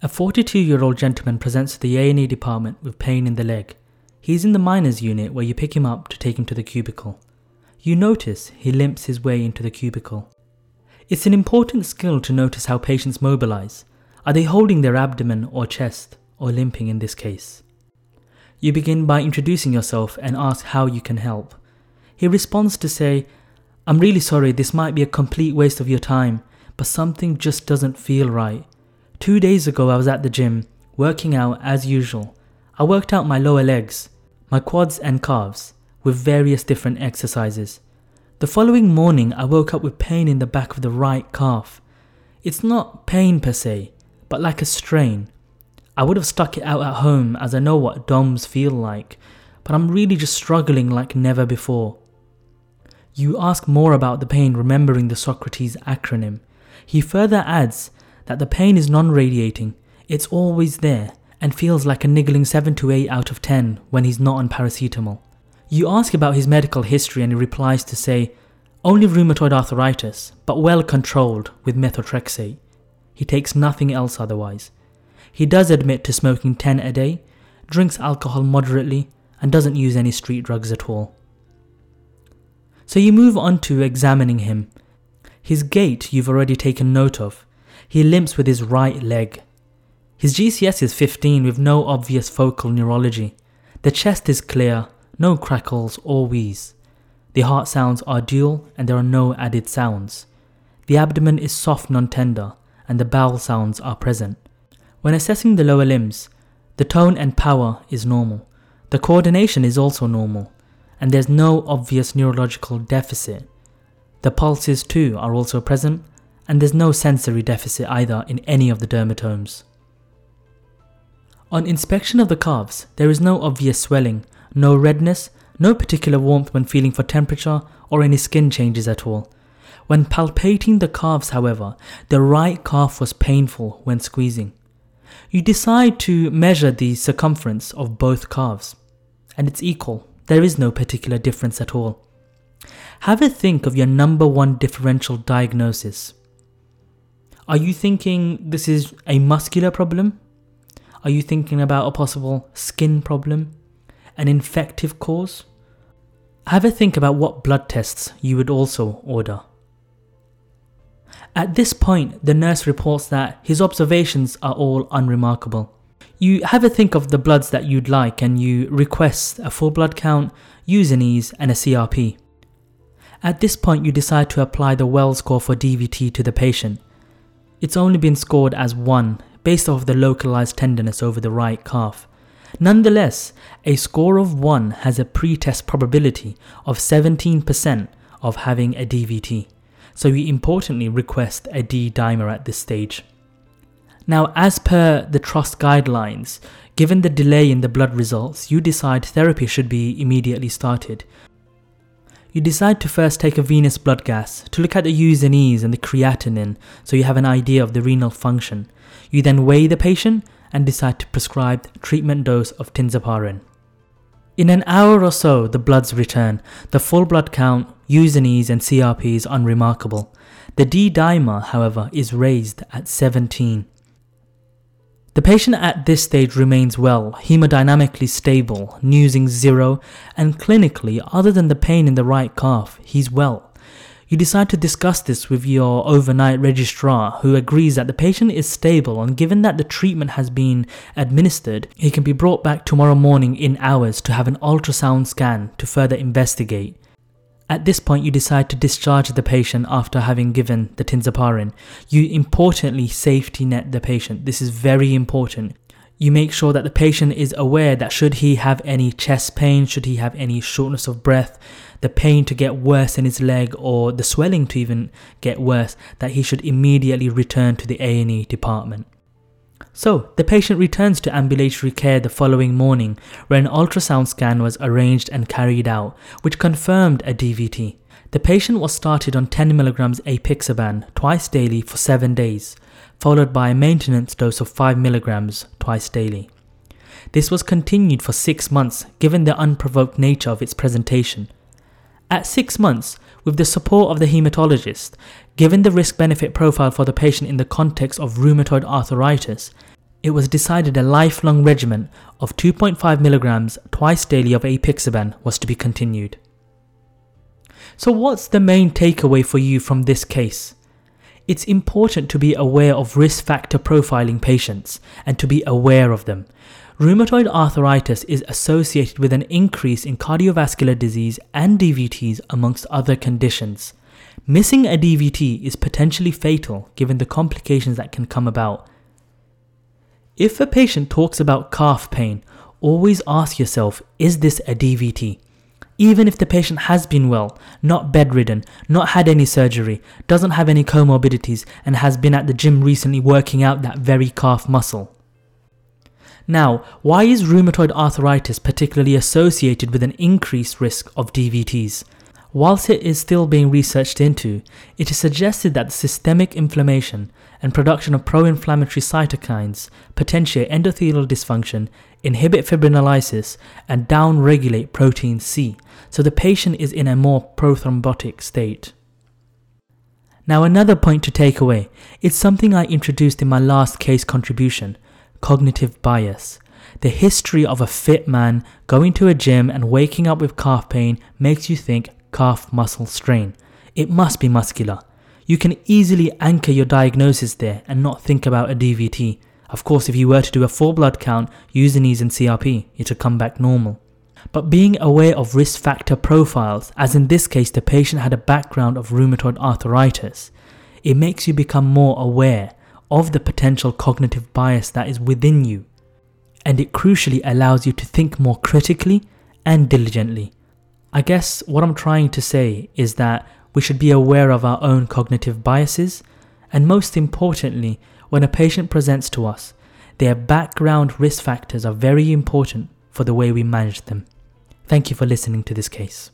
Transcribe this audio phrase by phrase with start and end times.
[0.00, 3.74] A 42-year-old gentleman presents to the A&E department with pain in the leg.
[4.20, 6.62] He's in the minors unit where you pick him up to take him to the
[6.62, 7.18] cubicle.
[7.80, 10.30] You notice he limps his way into the cubicle.
[11.08, 13.86] It's an important skill to notice how patients mobilize.
[14.24, 17.64] Are they holding their abdomen or chest, or limping in this case?
[18.60, 21.56] You begin by introducing yourself and ask how you can help.
[22.14, 23.26] He responds to say,
[23.84, 26.44] I'm really sorry, this might be a complete waste of your time,
[26.76, 28.64] but something just doesn't feel right.
[29.20, 30.66] Two days ago, I was at the gym,
[30.96, 32.36] working out as usual.
[32.78, 34.10] I worked out my lower legs,
[34.48, 37.80] my quads and calves, with various different exercises.
[38.38, 41.82] The following morning, I woke up with pain in the back of the right calf.
[42.44, 43.92] It's not pain per se,
[44.28, 45.28] but like a strain.
[45.96, 49.18] I would have stuck it out at home as I know what DOMs feel like,
[49.64, 51.98] but I'm really just struggling like never before.
[53.14, 56.38] You ask more about the pain remembering the Socrates acronym.
[56.86, 57.90] He further adds
[58.28, 59.74] that the pain is non radiating,
[60.06, 64.04] it's always there, and feels like a niggling 7 to 8 out of 10 when
[64.04, 65.20] he's not on paracetamol.
[65.70, 68.32] You ask about his medical history and he replies to say,
[68.84, 72.58] only rheumatoid arthritis, but well controlled with methotrexate.
[73.14, 74.70] He takes nothing else otherwise.
[75.32, 77.22] He does admit to smoking 10 a day,
[77.66, 79.08] drinks alcohol moderately,
[79.40, 81.16] and doesn't use any street drugs at all.
[82.84, 84.70] So you move on to examining him.
[85.40, 87.46] His gait you've already taken note of.
[87.88, 89.42] He limps with his right leg.
[90.18, 93.34] His GCS is 15 with no obvious focal neurology.
[93.82, 96.74] The chest is clear, no crackles or wheeze.
[97.32, 100.26] The heart sounds are dual and there are no added sounds.
[100.86, 102.54] The abdomen is soft non tender
[102.88, 104.36] and the bowel sounds are present.
[105.00, 106.28] When assessing the lower limbs,
[106.76, 108.46] the tone and power is normal.
[108.90, 110.52] The coordination is also normal
[111.00, 113.48] and there's no obvious neurological deficit.
[114.22, 116.02] The pulses too are also present,
[116.48, 119.62] and there's no sensory deficit either in any of the dermatomes.
[121.52, 124.24] On inspection of the calves, there is no obvious swelling,
[124.54, 129.30] no redness, no particular warmth when feeling for temperature, or any skin changes at all.
[129.86, 131.76] When palpating the calves, however,
[132.08, 134.52] the right calf was painful when squeezing.
[135.30, 138.76] You decide to measure the circumference of both calves,
[139.36, 142.06] and it's equal there is no particular difference at all.
[143.00, 146.12] Have a think of your number one differential diagnosis.
[147.48, 150.20] Are you thinking this is a muscular problem?
[151.02, 153.52] Are you thinking about a possible skin problem?
[154.18, 155.44] An infective cause?
[156.48, 159.40] Have a think about what blood tests you would also order.
[161.34, 165.74] At this point, the nurse reports that his observations are all unremarkable.
[166.18, 169.70] You have a think of the bloods that you'd like and you request a full
[169.70, 170.34] blood count,
[170.66, 172.18] U&Es, and a CRP.
[173.22, 176.80] At this point, you decide to apply the Wells score for DVT to the patient.
[177.60, 182.06] It's only been scored as 1 based off the localized tenderness over the right calf.
[182.60, 183.32] Nonetheless,
[183.64, 186.36] a score of 1 has a pre-test probability
[186.66, 187.88] of 17%
[188.22, 189.48] of having a DVT,
[189.94, 193.04] so you importantly request a D dimer at this stage.
[194.06, 196.40] Now, as per the trust guidelines,
[196.76, 201.04] given the delay in the blood results, you decide therapy should be immediately started.
[202.38, 205.74] You decide to first take a venous blood gas to look at the U&Es and
[205.74, 208.70] the creatinine so you have an idea of the renal function.
[209.10, 213.40] You then weigh the patient and decide to prescribe the treatment dose of tinzaparin.
[214.36, 216.40] In an hour or so, the bloods return.
[216.70, 220.14] The full blood count, U&Es and CRP is unremarkable.
[220.54, 223.66] The D dimer, however, is raised at 17.
[225.14, 229.80] The patient at this stage remains well, hemodynamically stable, Neusing zero,
[230.16, 233.50] and clinically, other than the pain in the right calf, he's well.
[234.08, 238.48] You decide to discuss this with your overnight registrar, who agrees that the patient is
[238.48, 242.94] stable and given that the treatment has been administered, he can be brought back tomorrow
[242.94, 246.76] morning in hours to have an ultrasound scan to further investigate.
[247.50, 251.52] At this point, you decide to discharge the patient after having given the tinzaparin.
[251.88, 254.26] You importantly safety net the patient.
[254.26, 255.56] This is very important.
[255.96, 259.66] You make sure that the patient is aware that should he have any chest pain,
[259.66, 261.38] should he have any shortness of breath,
[261.80, 264.90] the pain to get worse in his leg or the swelling to even
[265.20, 268.86] get worse, that he should immediately return to the A&E department.
[269.80, 272.98] So, the patient returns to ambulatory care the following morning,
[273.28, 277.76] where an ultrasound scan was arranged and carried out, which confirmed a DVT.
[278.10, 282.56] The patient was started on 10mg apixaban twice daily for 7 days,
[282.98, 286.28] followed by a maintenance dose of 5mg twice daily.
[287.12, 291.28] This was continued for 6 months given the unprovoked nature of its presentation.
[292.10, 294.92] At 6 months, with the support of the hematologist,
[295.36, 299.52] given the risk benefit profile for the patient in the context of rheumatoid arthritis,
[300.02, 301.88] it was decided a lifelong regimen
[302.20, 306.16] of 2.5 milligrams twice daily of apixaban was to be continued.
[307.76, 310.54] So, what's the main takeaway for you from this case?
[311.26, 316.06] It's important to be aware of risk factor profiling patients and to be aware of
[316.06, 316.26] them.
[316.78, 323.74] Rheumatoid arthritis is associated with an increase in cardiovascular disease and DVTs amongst other conditions.
[324.28, 328.68] Missing a DVT is potentially fatal given the complications that can come about.
[330.16, 332.22] If a patient talks about calf pain,
[332.60, 335.18] always ask yourself is this a DVT?
[335.78, 340.48] Even if the patient has been well, not bedridden, not had any surgery, doesn't have
[340.48, 344.94] any comorbidities, and has been at the gym recently working out that very calf muscle.
[346.30, 351.84] Now, why is rheumatoid arthritis particularly associated with an increased risk of DVTs?
[352.34, 354.42] Whilst it is still being researched into,
[354.76, 357.10] it is suggested that the systemic inflammation
[357.40, 361.68] and production of pro inflammatory cytokines potentiate endothelial dysfunction,
[362.02, 365.56] inhibit fibrinolysis, and downregulate protein C,
[365.88, 368.74] so the patient is in a more prothrombotic state.
[370.26, 371.70] Now, another point to take away
[372.02, 374.76] it's something I introduced in my last case contribution
[375.20, 376.38] cognitive bias.
[376.80, 380.68] The history of a fit man going to a gym and waking up with calf
[380.68, 383.34] pain makes you think calf muscle strain.
[383.74, 384.80] It must be muscular.
[385.26, 389.18] You can easily anchor your diagnosis there and not think about a DVT.
[389.50, 392.96] Of course, if you were to do a full blood count, U&Es and CRP, it'll
[392.96, 393.80] come back normal.
[394.32, 398.18] But being aware of risk factor profiles, as in this case the patient had a
[398.18, 400.30] background of rheumatoid arthritis,
[400.82, 402.52] it makes you become more aware
[402.90, 405.64] of the potential cognitive bias that is within you.
[406.44, 409.02] And it crucially allows you to think more critically
[409.44, 410.32] and diligently.
[410.92, 414.62] I guess what I'm trying to say is that we should be aware of our
[414.62, 416.02] own cognitive biases,
[416.52, 419.52] and most importantly, when a patient presents to us,
[419.98, 424.06] their background risk factors are very important for the way we manage them.
[424.66, 426.10] Thank you for listening to this case.